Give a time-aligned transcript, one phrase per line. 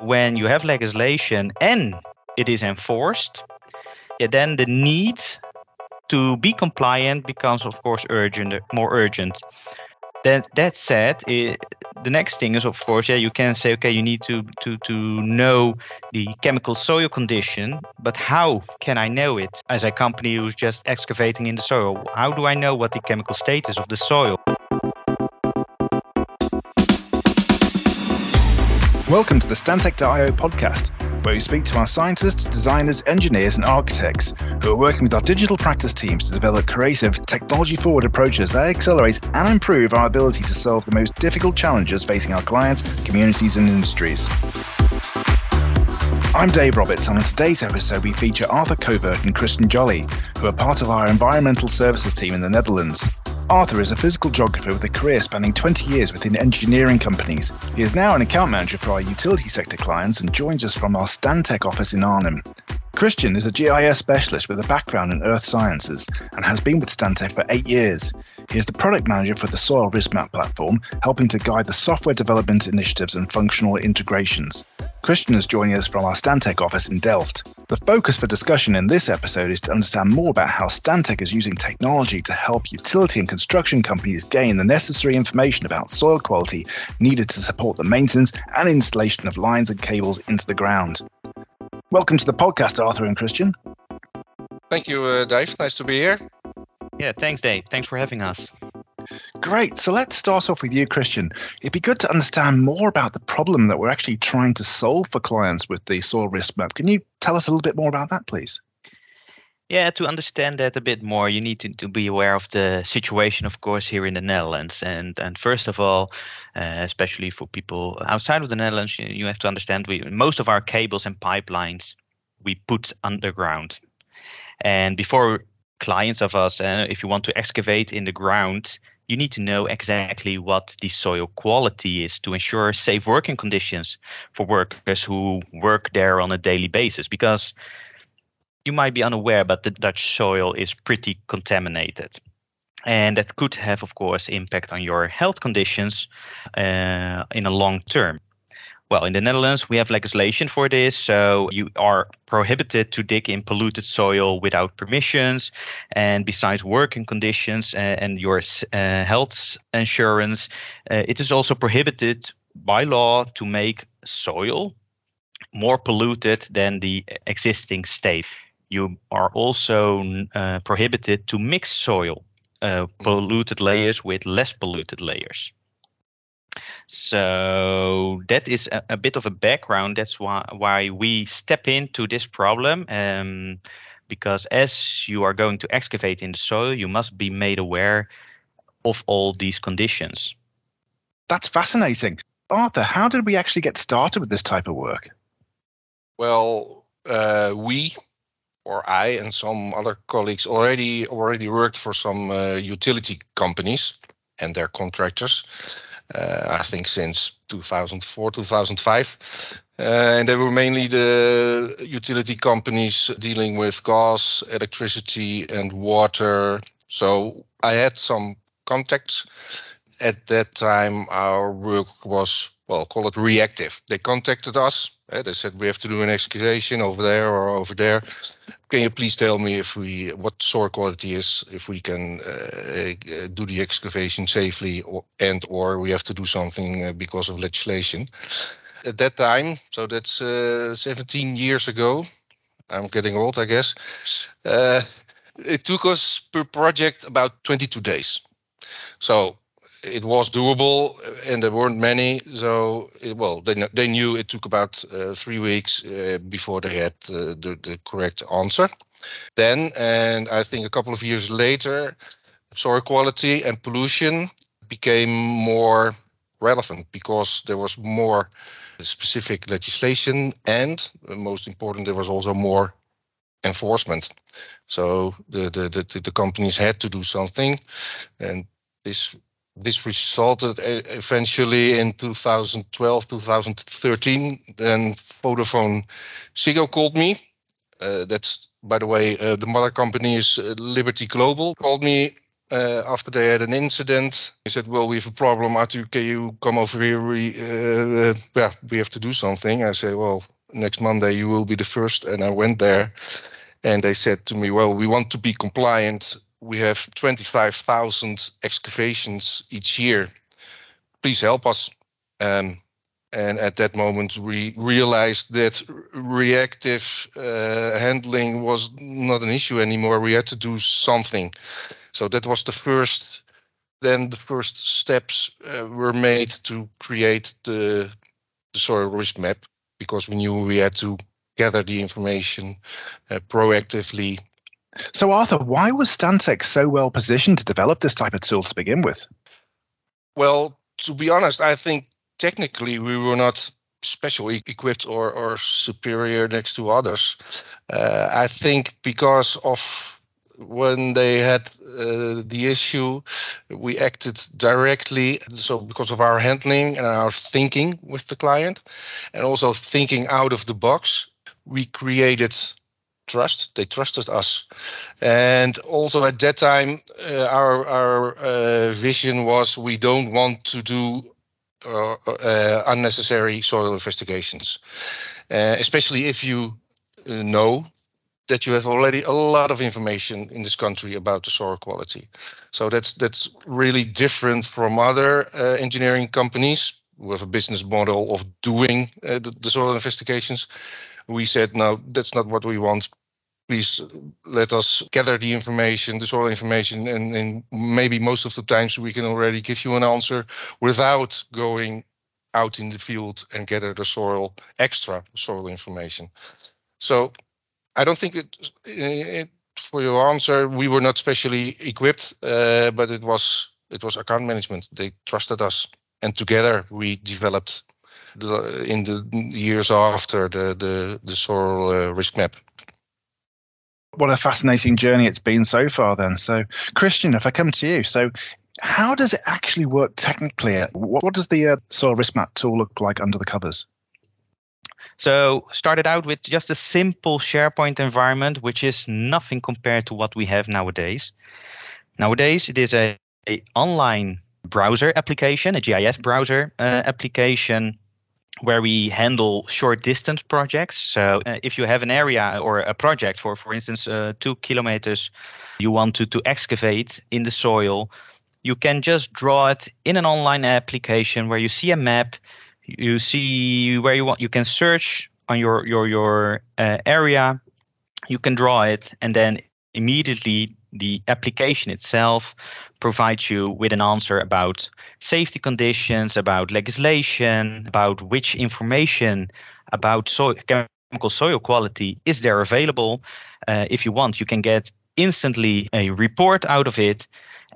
[0.00, 1.94] when you have legislation and
[2.36, 3.44] it is enforced,
[4.18, 5.20] yeah, then the need
[6.08, 9.38] to be compliant becomes, of course, urgent, more urgent.
[10.22, 11.58] That that said, it,
[12.02, 14.78] the next thing is, of course, yeah, you can say, okay, you need to to
[14.78, 15.74] to know
[16.12, 20.82] the chemical soil condition, but how can I know it as a company who's just
[20.86, 22.02] excavating in the soil?
[22.14, 24.40] How do I know what the chemical status of the soil?
[29.14, 30.90] Welcome to the Stantec.io podcast,
[31.24, 35.20] where we speak to our scientists, designers, engineers, and architects who are working with our
[35.20, 40.42] digital practice teams to develop creative, technology forward approaches that accelerate and improve our ability
[40.42, 44.28] to solve the most difficult challenges facing our clients, communities, and industries.
[46.34, 50.06] I'm Dave Roberts, and on today's episode, we feature Arthur Coevert and Christiaan Jolly,
[50.40, 53.08] who are part of our environmental services team in the Netherlands.
[53.50, 57.52] Arthur is a physical geographer with a career spanning 20 years within engineering companies.
[57.76, 60.96] He is now an account manager for our utility sector clients and joins us from
[60.96, 62.42] our Stantec office in Arnhem.
[62.94, 66.96] Christiaan is a GIS specialist with a background in earth sciences and has been with
[66.96, 68.12] Stantec for eight years.
[68.52, 71.72] He is the product manager for the Soil Risk Map platform, helping to guide the
[71.72, 74.64] software development initiatives and functional integrations.
[75.02, 77.66] Christiaan is joining us from our Stantec office in Delft.
[77.66, 81.32] The focus for discussion in this episode is to understand more about how Stantec is
[81.32, 86.64] using technology to help utility and construction companies gain the necessary information about soil quality
[87.00, 91.00] needed to support the maintenance and installation of lines and cables into the ground.
[91.94, 93.52] Welcome to the podcast, Arthur and Christiaan.
[94.68, 95.56] Thank you, uh, Dave.
[95.60, 96.18] Nice to be here.
[96.98, 97.66] Yeah, thanks, Dave.
[97.70, 98.48] Thanks for having us.
[99.40, 99.78] Great.
[99.78, 101.30] So let's start off with you, Christiaan.
[101.62, 105.06] It'd be good to understand more about the problem that we're actually trying to solve
[105.12, 106.74] for clients with the soil risk map.
[106.74, 108.60] Can you tell us a little bit more about that, please?
[109.70, 112.82] Yeah, to understand that a bit more, you need to, to be aware of the
[112.84, 114.82] situation, of course, here in the Netherlands.
[114.82, 116.12] And and first of all,
[116.54, 120.40] uh, especially for people outside of the Netherlands, you, you have to understand we most
[120.40, 121.94] of our cables and pipelines
[122.42, 123.80] we put underground.
[124.60, 125.44] And before
[125.80, 129.40] clients of us, uh, if you want to excavate in the ground, you need to
[129.40, 133.98] know exactly what the soil quality is to ensure safe working conditions
[134.32, 137.08] for workers who work there on a daily basis.
[137.08, 137.54] Because
[138.64, 142.18] you might be unaware, but the Dutch soil is pretty contaminated.
[142.86, 146.08] And that could have, of course, impact on your health conditions
[146.56, 148.20] uh, in a long term.
[148.90, 150.96] Well, in the Netherlands, we have legislation for this.
[150.96, 155.52] So you are prohibited to dig in polluted soil without permissions.
[155.92, 158.42] And besides working conditions and, and your
[158.72, 160.48] uh, health insurance,
[160.90, 164.74] uh, it is also prohibited by law to make soil
[165.54, 168.26] more polluted than the existing state.
[168.68, 170.02] You are also
[170.34, 172.24] uh, prohibited to mix soil,
[172.62, 175.52] uh, polluted layers with less polluted layers.
[176.86, 179.96] So that is a, a, bit of a background.
[179.96, 182.84] That's why why we step into this problem.
[182.88, 183.60] Um,
[184.08, 188.08] because as you are going to excavate in the soil, you must be made aware
[188.84, 190.34] of all these conditions.
[191.28, 192.18] That's fascinating.
[192.50, 195.08] Arthur, how did we actually get started with this type of work?
[196.18, 197.94] Well, uh, we
[198.64, 203.98] or I and some other colleagues already already worked for some uh, utility companies
[204.38, 205.82] and their contractors
[206.12, 209.62] uh, I think since 2004, 2005.
[209.78, 216.60] Uh, and they were mainly the utility companies dealing with gas, electricity, and water.
[216.88, 218.36] So I had some
[218.66, 219.26] contacts.
[220.00, 223.80] At that time, our work was, well, call it reactive.
[223.88, 224.96] They contacted us.
[225.12, 228.02] Uh, they said, we have to do an excavation over there or over there
[228.74, 232.94] can you please tell me if we what soil quality is if we can uh,
[233.32, 238.08] do the excavation safely or, and or we have to do something because of legislation
[238.84, 242.04] at that time so that's uh, 17 years ago
[242.70, 243.74] i'm getting old i guess
[244.44, 244.80] uh,
[245.38, 248.20] it took us per project about 22 days
[248.98, 249.38] so
[249.84, 250.96] it was doable
[251.28, 252.20] and there weren't many.
[252.32, 256.76] So it, well they, they knew it took about uh, three weeks uh, before they
[256.76, 258.68] had uh, the, the correct answer.
[259.36, 261.94] Then and i think a couple of years later
[262.54, 264.30] soil quality and pollution
[264.68, 265.92] became more
[266.40, 268.28] relevant because there was more
[268.78, 272.74] specific legislation and most important there was also more
[273.44, 274.08] enforcement.
[274.66, 277.58] So the, the the, the companies had to do something
[278.18, 278.46] and
[278.84, 279.16] this
[279.56, 284.38] this resulted eventually in 2012, 2013.
[284.56, 285.84] Then Vodafone
[286.34, 287.16] Ziggo called me.
[287.80, 291.54] Uh, that's, by the way, uh, the mother company is uh, Liberty Global.
[291.54, 292.16] Called me
[292.50, 294.32] uh, after they had an incident.
[294.44, 295.56] He said, "Well, we have a problem.
[295.56, 297.00] Arthur, can you come over here?
[297.00, 301.44] We, uh, yeah, we have to do something." I said, "Well, next Monday you will
[301.44, 302.04] be the first.
[302.04, 302.92] And I went there,
[303.62, 306.16] and they said to me, "Well, we want to be compliant.
[306.44, 310.08] We have 25,000 excavations each year.
[311.02, 311.70] Please help us."
[312.20, 312.58] Um,
[313.12, 315.62] and at that moment, we realized that
[315.92, 320.00] reactive uh, handling was not an issue anymore.
[320.00, 321.32] We had to do something.
[321.92, 323.22] So that was the first.
[323.80, 327.92] Then the first steps uh, were made to create the
[328.52, 329.38] the soil risk map
[329.78, 330.96] because we knew we had to
[331.36, 332.56] gather the information
[333.10, 334.18] uh, proactively.
[334.92, 338.54] So, Arthur, why was Stantec so well positioned to develop this type of tool to
[338.54, 339.06] begin with?
[340.16, 341.88] Well, to be honest, I think
[342.18, 343.50] technically we were not
[343.82, 347.16] special equipped or, or superior next to others.
[347.72, 350.00] Uh, I think because of
[350.38, 353.02] when they had uh, the issue,
[353.50, 355.20] we acted directly.
[355.34, 358.62] So, because of our handling and our thinking with the client,
[359.12, 361.08] and also thinking out of the box,
[361.44, 362.34] we created
[363.06, 363.54] trust.
[363.54, 364.48] They trusted us,
[365.00, 366.78] and also at that time,
[367.10, 371.14] uh, our our uh, vision was we don't want to do
[371.66, 374.58] uh, uh, unnecessary soil investigations,
[375.30, 376.54] uh, especially if you
[377.06, 377.64] know
[378.28, 382.08] that you have already a lot of information in this country about the soil quality.
[382.50, 388.14] So that's that's really different from other uh, engineering companies who have a business model
[388.14, 390.46] of doing uh, the, the, soil investigations.
[391.08, 392.88] We said no, that's not what we want.
[393.48, 393.80] Please
[394.24, 398.78] let us gather the information, the soil information, and, and maybe most of the times
[398.78, 400.24] we can already give you an answer
[400.60, 401.84] without going
[402.32, 406.08] out in the field and gather the soil extra soil information.
[406.80, 407.12] So
[407.76, 412.90] I don't think it, it, for your answer, we were not specially equipped, uh, but
[412.90, 414.68] it was it was account management.
[414.72, 415.68] They trusted us,
[416.02, 417.62] and together we developed
[418.16, 422.36] the, in the years after the the, the soil uh, risk map.
[423.96, 425.94] What a fascinating journey it's been so far.
[425.96, 426.44] Then, so
[426.74, 428.10] Christiaan, if I come to you, so
[428.60, 430.62] how does it actually work technically?
[430.72, 433.66] What, what does the uh, soil risk map tool look like under the covers?
[434.96, 440.14] So started out with just a simple SharePoint environment, which is nothing compared to what
[440.14, 441.12] we have nowadays.
[441.98, 442.96] Nowadays, it is a,
[443.28, 447.78] a online browser application, a GIS browser uh, application
[448.44, 450.76] where we handle short distance projects.
[450.76, 454.36] So uh, if you have an area or a project for, for instance, uh, two
[454.36, 455.10] kilometers,
[455.58, 457.90] you want to, to excavate in the soil,
[458.42, 462.16] you can just draw it in an online application where you see a map
[462.66, 467.40] you see where you want you can search on your your your uh, area
[468.08, 469.40] you can draw it and then
[469.74, 472.34] immediately the application itself
[472.80, 474.68] provides you with an answer about
[475.00, 479.30] safety conditions about legislation about which information
[479.72, 483.02] about soil chemical soil quality is there available
[483.48, 487.06] uh, if you want you can get instantly a report out of it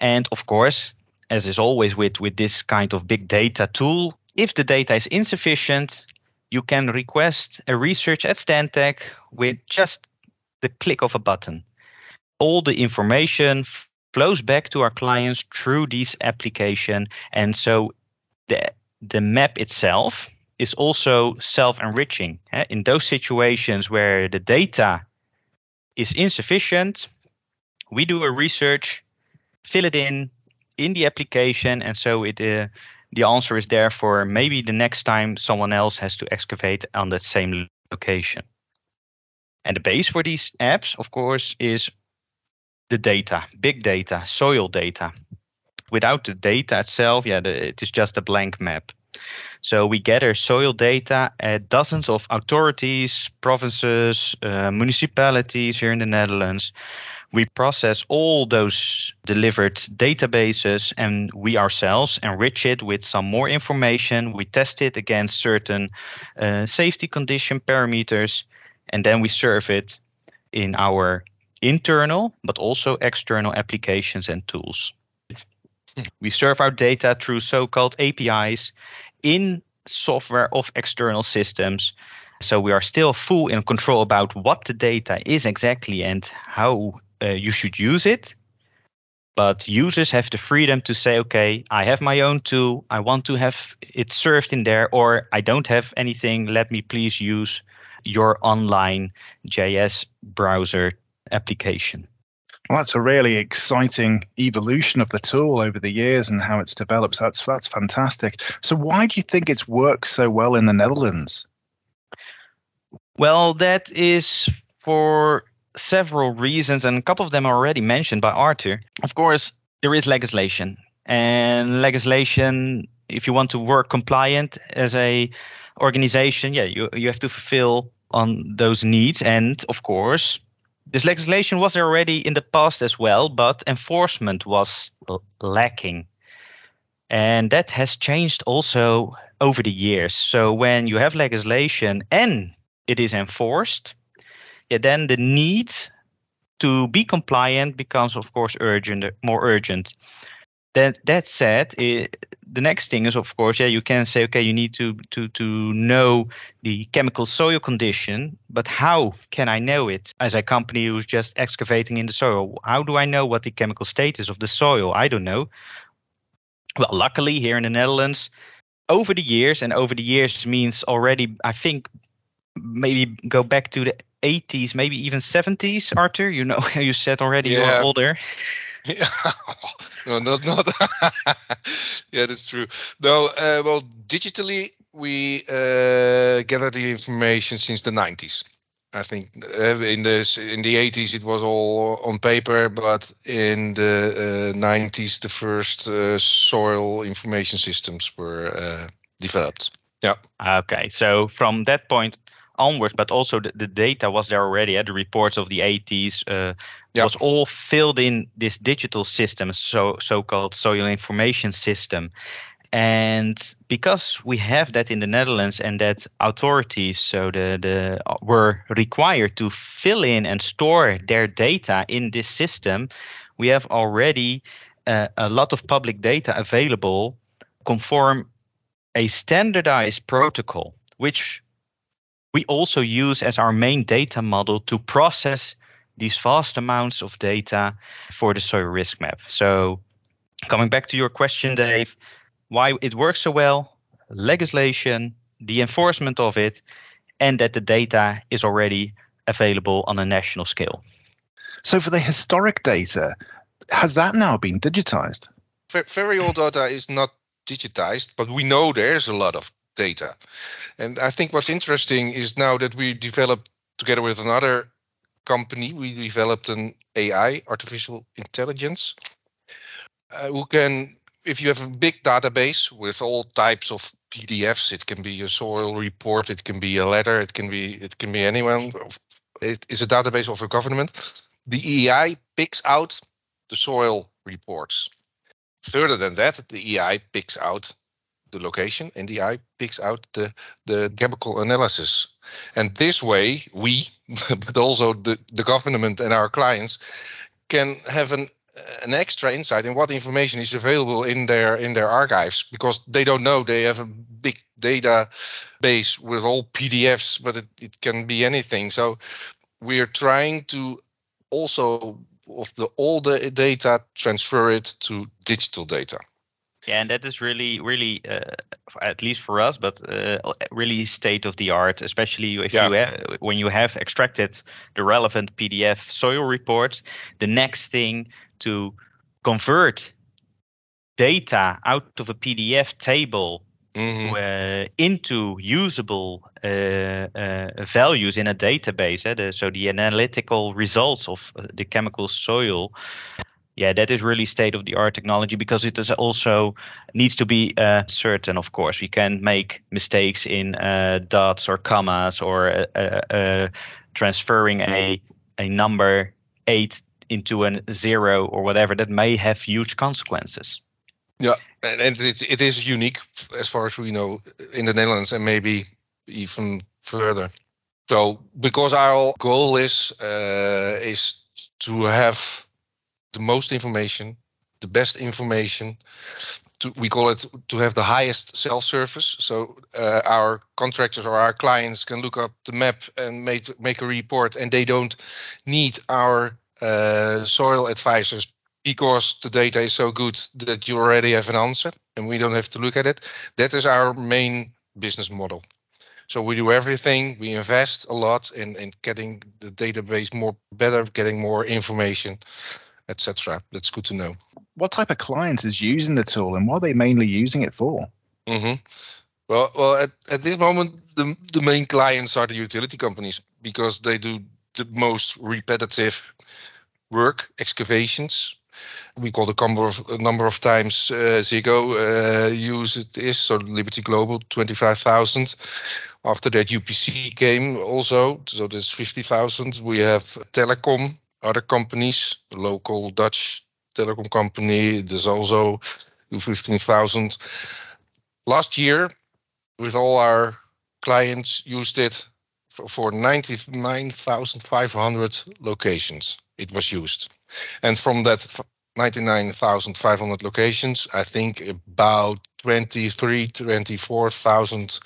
[0.01, 0.95] and of course
[1.31, 5.07] as is always with with this kind of big data tool if the data is
[5.09, 6.07] insufficient,
[6.51, 9.01] you can request a research at Stantec
[9.33, 10.07] with just
[10.61, 11.65] the click of a button.
[12.39, 13.65] All the information
[14.13, 17.09] flows back to our clients through this application.
[17.33, 17.93] And so
[18.49, 22.41] the, the map itself is also self enriching.
[22.53, 22.65] Eh?
[22.71, 25.07] In those situations where the data
[25.97, 27.09] is insufficient,
[27.91, 29.05] we do a research,
[29.65, 30.31] fill it in
[30.77, 32.69] in the application, and so it uh,
[33.13, 37.09] the answer is there for maybe the next time someone else has to excavate on
[37.09, 38.43] that same location.
[39.65, 41.91] And the base for these apps, of course, is
[42.91, 45.13] the data, big data, soil data.
[45.91, 48.93] Without the data itself, yeah, the, it is just a blank map.
[49.61, 56.07] So we gather soil data at dozens of authorities, provinces, uh, municipalities here in the
[56.07, 56.73] Netherlands
[57.33, 64.33] we process all those delivered databases and we ourselves enrich it with some more information.
[64.33, 65.91] We test it against certain
[66.39, 68.45] uh, safety condition parameters,
[68.89, 69.99] and then we serve it
[70.53, 71.25] in our
[71.63, 74.93] internal but also external applications and tools.
[76.21, 78.73] We serve our data through so called APIs
[79.23, 81.93] in software of external systems.
[82.41, 87.01] So we are still full in control about what the data is exactly and how
[87.23, 88.35] uh, you should use it
[89.39, 93.25] but users have the freedom to say okay i have my own tool i want
[93.25, 97.63] to have it served in there or i don't have anything let me please use
[98.05, 99.13] your online
[99.47, 100.93] GIS browser
[101.33, 102.07] application
[102.69, 106.75] Well, that's a really exciting evolution of the tool over the years and how it's
[106.75, 107.19] developed.
[107.19, 108.43] That's that's fantastic.
[108.63, 111.47] So, why do you think it's worked so well in the Netherlands?
[113.19, 115.45] Well, that is for
[115.77, 118.81] several reasons, and a couple of them are already mentioned by Arthur.
[119.03, 122.89] Of course, there is legislation, and legislation.
[123.09, 125.31] If you want to work compliant as a
[125.81, 130.39] organization, yeah, you you have to fulfill on those needs, and of course,
[130.91, 134.91] this legislation was already in the past as well, but enforcement was
[135.43, 136.07] lacking.
[137.11, 140.15] And that has changed also over the years.
[140.15, 142.53] So when you have legislation and
[142.87, 143.95] it is enforced,
[144.71, 145.73] yeah, then the need
[146.59, 149.95] to be compliant becomes, of course, urgent, more urgent.
[150.75, 154.43] That that said, it, the next thing is, of course, yeah, you can say, okay,
[154.43, 156.29] you need to to to know
[156.63, 161.33] the chemical soil condition, but how can I know it as a company who's just
[161.37, 162.59] excavating in the soil?
[162.65, 164.93] How do I know what the chemical status of the soil?
[164.95, 165.49] I don't know.
[166.79, 168.31] Well, luckily here in the Netherlands,
[168.89, 171.89] over the years, and over the years means already, I think,
[172.57, 175.93] maybe go back to the 80s, maybe even 70s.
[175.97, 177.75] Arthur, you know, you said already yeah.
[177.75, 178.19] you're older.
[178.89, 179.07] Yeah.
[180.07, 180.67] no, not not.
[182.13, 182.67] yeah, that's true.
[183.03, 188.45] No, uh, well, digitally we uh, gather the information since the 90s.
[188.95, 193.75] I think uh, in the in the 80s it was all on paper, but in
[193.75, 198.87] the 90s uh, the first uh, soil information systems were uh,
[199.21, 199.77] developed.
[200.03, 200.15] Yeah.
[200.41, 202.17] Okay, so from that point
[202.59, 204.77] onwards, but also the, the data was there already.
[204.77, 206.55] At the reports of the 80s uh,
[206.95, 207.05] yep.
[207.05, 212.11] was all filled in this digital system, so so-called soil information system.
[212.73, 218.17] And because we have that in the Netherlands, and that authorities so the the uh,
[218.21, 222.89] were required to fill in and store their data in this system,
[223.39, 224.43] we have already
[224.87, 227.17] uh, a lot of public data available
[227.65, 228.29] conform
[228.95, 231.43] a standardized protocol, which
[232.33, 235.55] we also use as our main data model to process
[235.97, 237.75] these vast amounts of data
[238.13, 239.19] for the soil risk map.
[239.29, 239.81] So,
[240.49, 241.97] coming back to your question, Dave,
[242.49, 243.77] why it works so well,
[244.09, 246.63] legislation, the enforcement of it,
[247.19, 248.95] and that the data is already
[249.27, 250.83] available on a national scale.
[251.65, 253.17] So, for the historic data,
[253.71, 255.29] has that now been digitized?
[255.71, 257.11] Very old data is not
[257.47, 260.15] digitized, but we know there's a lot of data.
[260.79, 264.69] And I think what's interesting is now that we developed together with another
[265.25, 268.95] company, we developed an AI, artificial intelligence,
[270.11, 274.87] uh, who can, if you have a big database with all types of PDFs, it
[274.87, 278.13] can be a soil report, it can be a letter, it can be it can
[278.13, 278.73] be anyone.
[279.41, 280.91] It is a database of a government.
[281.47, 283.01] The AI picks out
[283.51, 284.91] the soil reports.
[285.63, 287.75] Further than that, the AI picks out
[288.31, 290.33] the location and the AI picks out the,
[290.67, 292.09] the chemical analysis.
[292.57, 293.89] And this way, we,
[294.29, 296.79] but also the, the government and our clients,
[297.49, 298.29] can have an
[298.83, 303.05] an extra insight in what information is available in their in their archives because they
[303.05, 308.25] don't know they have a big database with all PDFs, but it, it can be
[308.25, 308.71] anything.
[308.71, 308.99] So
[309.61, 310.81] we are trying to
[311.31, 312.69] also of the
[313.01, 315.99] the data transfer it to digital data.
[316.69, 318.21] Yeah, and that is really, really, uh,
[318.83, 320.19] at least for us, but uh,
[320.51, 321.81] really state of the art.
[321.81, 322.69] Especially if yeah.
[322.69, 324.43] you have, when you have extracted
[324.77, 326.83] the relevant PDF soil reports,
[327.21, 328.09] the next thing
[328.41, 328.75] to
[329.25, 329.93] convert
[330.97, 333.43] data out of a PDF table
[333.75, 334.15] Mm-hmm.
[334.15, 339.07] Uh, into usable uh, uh, values in a database.
[339.07, 339.15] Eh?
[339.15, 342.73] The, so the analytical results of uh, the chemical soil
[343.59, 346.55] yeah, that is really state of the art technology because it is also
[346.95, 348.39] needs to be uh, certain.
[348.39, 353.49] Of course, we can make mistakes in uh, dots or commas or uh, uh, uh
[353.95, 355.03] transferring a
[355.39, 356.15] a number
[356.47, 360.61] eight into a zero or whatever that may have huge consequences.
[361.19, 361.35] Yeah,
[361.65, 362.99] and, and it's it is unique
[363.41, 364.21] as far as we know
[364.55, 365.65] in the Netherlands and maybe
[366.07, 367.29] even further.
[367.89, 371.25] So because our goal is uh, is
[371.61, 372.48] to have
[373.13, 374.17] the most information,
[374.61, 375.77] the best information.
[376.61, 379.17] To, we call it to have the highest self-service.
[379.21, 383.81] So uh, our contractors or our clients can look up the map and make make
[383.81, 384.97] a report, and they don't
[385.47, 388.33] need our uh, soil advisors
[388.65, 392.35] because the data is so good that you already have an answer, and we don't
[392.35, 393.01] have to look at it.
[393.37, 395.43] That is our main business model.
[396.09, 397.19] So we do everything.
[397.21, 402.19] We invest a lot in, in getting the database more better, getting more information,
[402.89, 403.43] etc.
[403.53, 404.15] That's good to know.
[404.55, 407.55] What type of clients is using the tool and what are they mainly using it
[407.55, 407.81] for?
[408.27, 408.55] Mm-hmm.
[409.29, 413.81] Well, well, at, at this moment, the the main clients are the utility companies because
[413.81, 414.19] they do
[414.55, 416.15] the most repetitive
[416.91, 418.37] work, excavations.
[418.97, 423.37] We call the number of number of times uh, Ziggo uh, use it is so
[423.37, 425.35] Liberty Global twenty five thousand.
[426.05, 429.61] After that, UPC came also, so there's fifty thousand.
[429.63, 430.03] We have
[430.33, 433.45] telecom, other companies, local Dutch
[433.75, 434.83] telecom company.
[434.83, 437.17] There's also fifteen thousand.
[438.27, 438.91] Last year,
[439.59, 440.37] with all our
[440.83, 442.07] clients, used it
[442.51, 446.19] for, for 99,500 locations.
[446.37, 447.11] It was used.
[447.63, 448.41] And from that
[448.77, 454.81] 99,500 locations, I think about 23, 24,000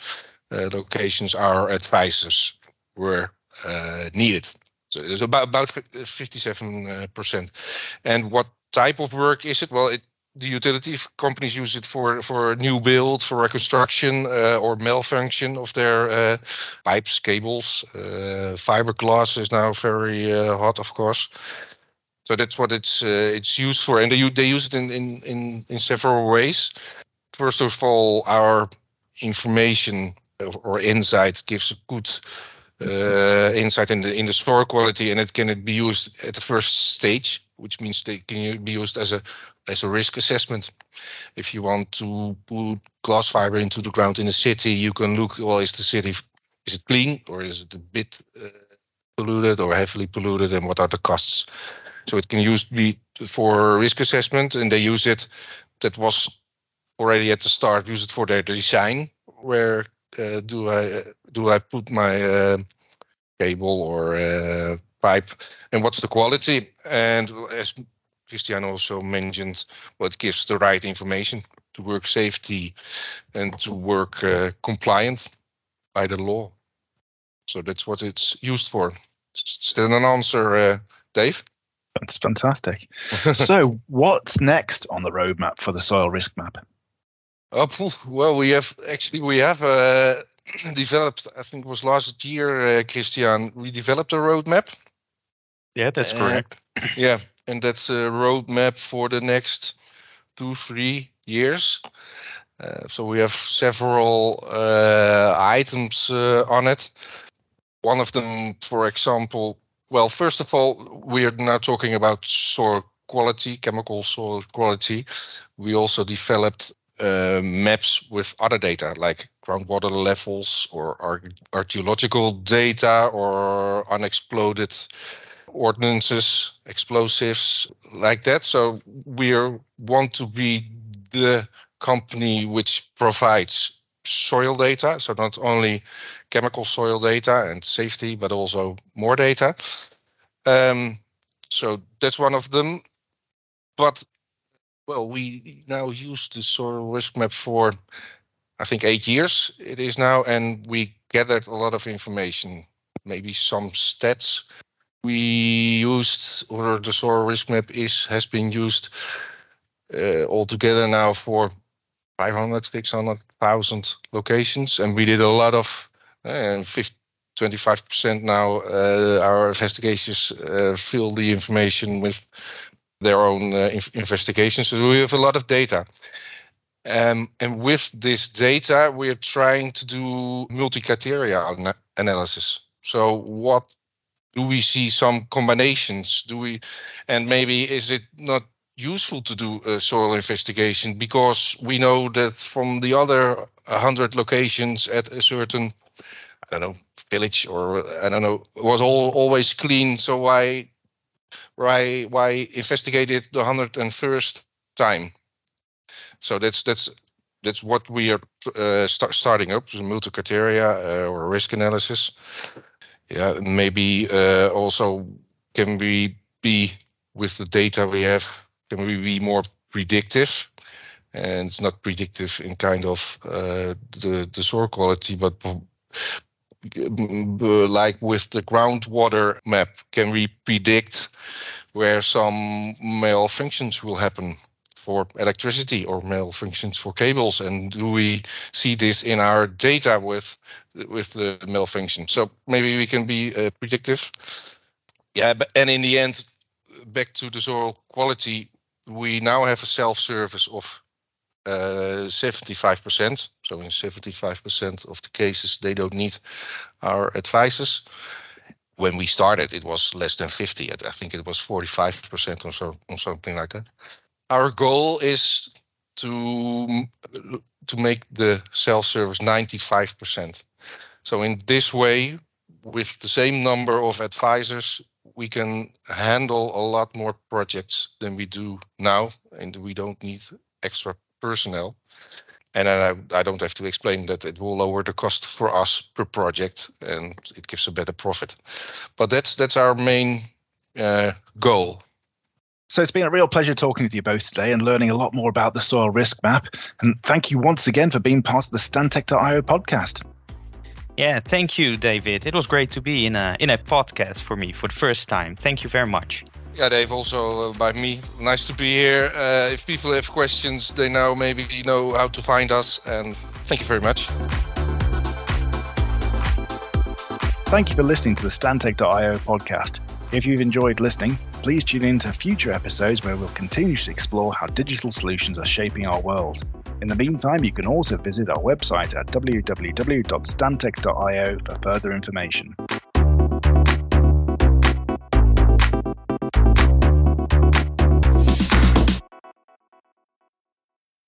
[0.51, 2.59] uh, locations our advisors
[2.97, 3.31] were
[3.65, 4.49] uh, needed.
[4.93, 7.51] So it's about about 57 uh, percent.
[8.05, 9.71] And what type of work is it?
[9.71, 10.03] Well, it
[10.35, 15.73] the utility companies use it for for new build, for reconstruction, uh, or malfunction of
[15.73, 16.37] their uh,
[16.85, 17.85] pipes, cables.
[17.95, 21.29] Uh, fiberglass is now very uh, hot, of course.
[22.25, 25.23] So that's what it's uh, it's used for, and they they use it in, in
[25.25, 26.73] in in several ways.
[27.33, 28.69] First of all, our
[29.21, 30.15] information
[30.65, 32.09] or insight gives a good
[32.85, 36.35] uh, insight in the in the soil quality, and it can it be used at
[36.35, 39.23] the first stage, which means they can be used as a
[39.69, 40.71] as a risk assessment.
[41.37, 45.17] If you want to put glass fiber into the ground in a city, you can
[45.17, 45.39] look.
[45.39, 46.11] Well, is the city
[46.67, 48.49] is it clean or is it a bit uh,
[49.17, 51.47] polluted or heavily polluted, and what are the costs?
[52.07, 55.29] So it can use be for risk assessment, and they use it.
[55.81, 56.41] That was
[56.99, 57.89] already at the start.
[57.89, 59.11] Use it for their design.
[59.27, 59.85] Where
[60.19, 62.59] uh, do I do I put my uh,
[63.38, 65.31] cable or uh, pipe,
[65.73, 66.69] and what's the quality?
[66.88, 67.75] And as
[68.31, 69.64] Christiaan also mentioned,
[69.99, 71.42] well, gives the right information
[71.75, 72.75] to work safety
[73.35, 74.25] and to work
[74.62, 75.28] compliant
[75.95, 76.52] by the law.
[77.49, 78.92] So that's what it's used for.
[79.35, 80.81] Still an answer,
[81.14, 81.44] Dave?
[82.01, 82.88] That's fantastic.
[83.35, 86.59] so, what's next on the roadmap for the soil risk map?
[87.53, 90.23] Oh, well, we have actually we have uh,
[90.75, 91.29] developed.
[91.38, 93.55] I think it was last year, uh, Christiaan.
[93.55, 94.75] We developed a roadmap.
[95.75, 96.62] Yeah, that's correct.
[96.97, 99.79] yeah, and that's a roadmap for the next
[100.37, 101.83] two, three years.
[102.59, 106.91] Uh, so we have several uh, items uh, on it.
[107.83, 109.59] One of them, for example,
[109.91, 115.05] well, first of all, we are now talking about soil quality, chemical soil quality.
[115.59, 120.97] We also developed uh, maps with other data like groundwater levels or
[121.53, 124.73] archaeological data or unexploded
[125.49, 128.43] ordnances, explosives, like that.
[128.45, 129.35] So we
[129.79, 130.67] want to be
[131.11, 131.49] the
[131.81, 135.83] company which provides soil data, so not only
[136.31, 139.55] chemical soil data and safety, but also more data.
[140.47, 140.99] Um,
[141.51, 142.81] so that's one of them.
[143.77, 144.03] But
[144.87, 147.73] well, we now use the soil risk map for,
[148.59, 152.66] I think, eight years it is now, and we gathered a lot of information,
[153.05, 154.51] maybe some stats.
[155.05, 158.88] We used, or the soil risk map is has been used
[159.95, 161.51] uh, altogether now for
[162.18, 165.90] 500, 600,000 locations, and we did a lot of,
[166.25, 166.97] uh, 50,
[167.37, 168.61] 25% now.
[168.61, 172.27] Uh, our investigations uh, fill the information with
[173.03, 174.69] their own uh, investigations.
[174.69, 175.87] So we have a lot of data.
[176.85, 182.67] Um, and with this data, we are trying to do multi-criteria an- analysis.
[182.83, 183.65] So what
[184.35, 186.23] do we see some combinations?
[186.25, 186.61] Do we,
[187.07, 188.43] and maybe is it not
[188.77, 193.37] useful to do a soil investigation because we know that from the other
[193.67, 195.73] 100 locations at a certain
[196.53, 196.77] I don't know
[197.11, 199.97] village or I don't know was all always clean.
[199.97, 200.69] So why
[201.57, 204.45] why why investigate it the 101st
[204.77, 205.11] time?
[206.21, 206.90] So that's that's
[207.42, 208.21] that's what we are
[208.57, 212.12] uh, start, starting up multi criteria uh, or risk analysis.
[213.11, 215.07] Yeah, maybe uh, also
[215.55, 216.73] can we be
[217.14, 220.51] with the data we have can we be more predictive
[221.12, 225.35] and it's not predictive in kind of uh, the the soil quality but
[226.77, 231.09] like with the groundwater map can we predict
[231.72, 234.37] where some malfunctions will happen
[234.77, 237.40] for electricity or malfunctions for cables?
[237.40, 238.22] And do we
[238.53, 240.37] see this in our data with
[240.75, 242.09] with the malfunction?
[242.09, 244.11] So maybe we can be uh, predictive.
[245.14, 246.25] Yeah, but, and in the end,
[246.87, 248.48] back to the soil quality,
[248.88, 250.82] we now have a self-service of
[251.46, 253.28] uh, 75%.
[253.42, 256.16] So in 75% of the cases, they don't need
[256.83, 257.83] our advices.
[258.76, 260.72] When we started, it was less than 50.
[260.72, 263.70] I think it was 45% or so, or something like that.
[264.31, 265.50] Our goal is
[265.96, 266.85] to
[267.66, 270.44] to make the self-service 95%.
[271.05, 272.18] So in this way,
[272.64, 274.81] with the same number of advisors,
[275.16, 280.22] we can handle a lot more projects than we do now, and we don't need
[280.62, 281.77] extra personnel.
[282.55, 285.81] And I, I don't have to explain that it will lower the cost for us
[285.81, 288.37] per project, and it gives a better profit.
[288.99, 290.21] But that's that's our main
[290.79, 291.81] uh, goal.
[292.69, 295.15] So it's been a real pleasure talking with you both today and learning a lot
[295.15, 296.47] more about the soil risk map.
[296.81, 300.03] And thank you once again for being part of the Stantec.io podcast.
[300.97, 302.27] Yeah, thank you, David.
[302.27, 305.09] It was great to be in a in a podcast for me for the first
[305.09, 305.37] time.
[305.37, 306.25] Thank you very much.
[306.55, 306.93] Yeah, Dave.
[306.93, 309.11] Also uh, by me, nice to be here.
[309.15, 312.81] Uh, if people have questions, they now maybe know how to find us.
[312.87, 314.09] And thank you very much.
[317.47, 319.81] Thank you for listening to the Stantec.io podcast.
[320.12, 324.35] If you've enjoyed listening, please tune in to future episodes where we'll continue to explore
[324.35, 326.45] how digital solutions are shaping our world.
[326.83, 332.57] In the meantime, you can also visit our website at www.stantec.io for further information.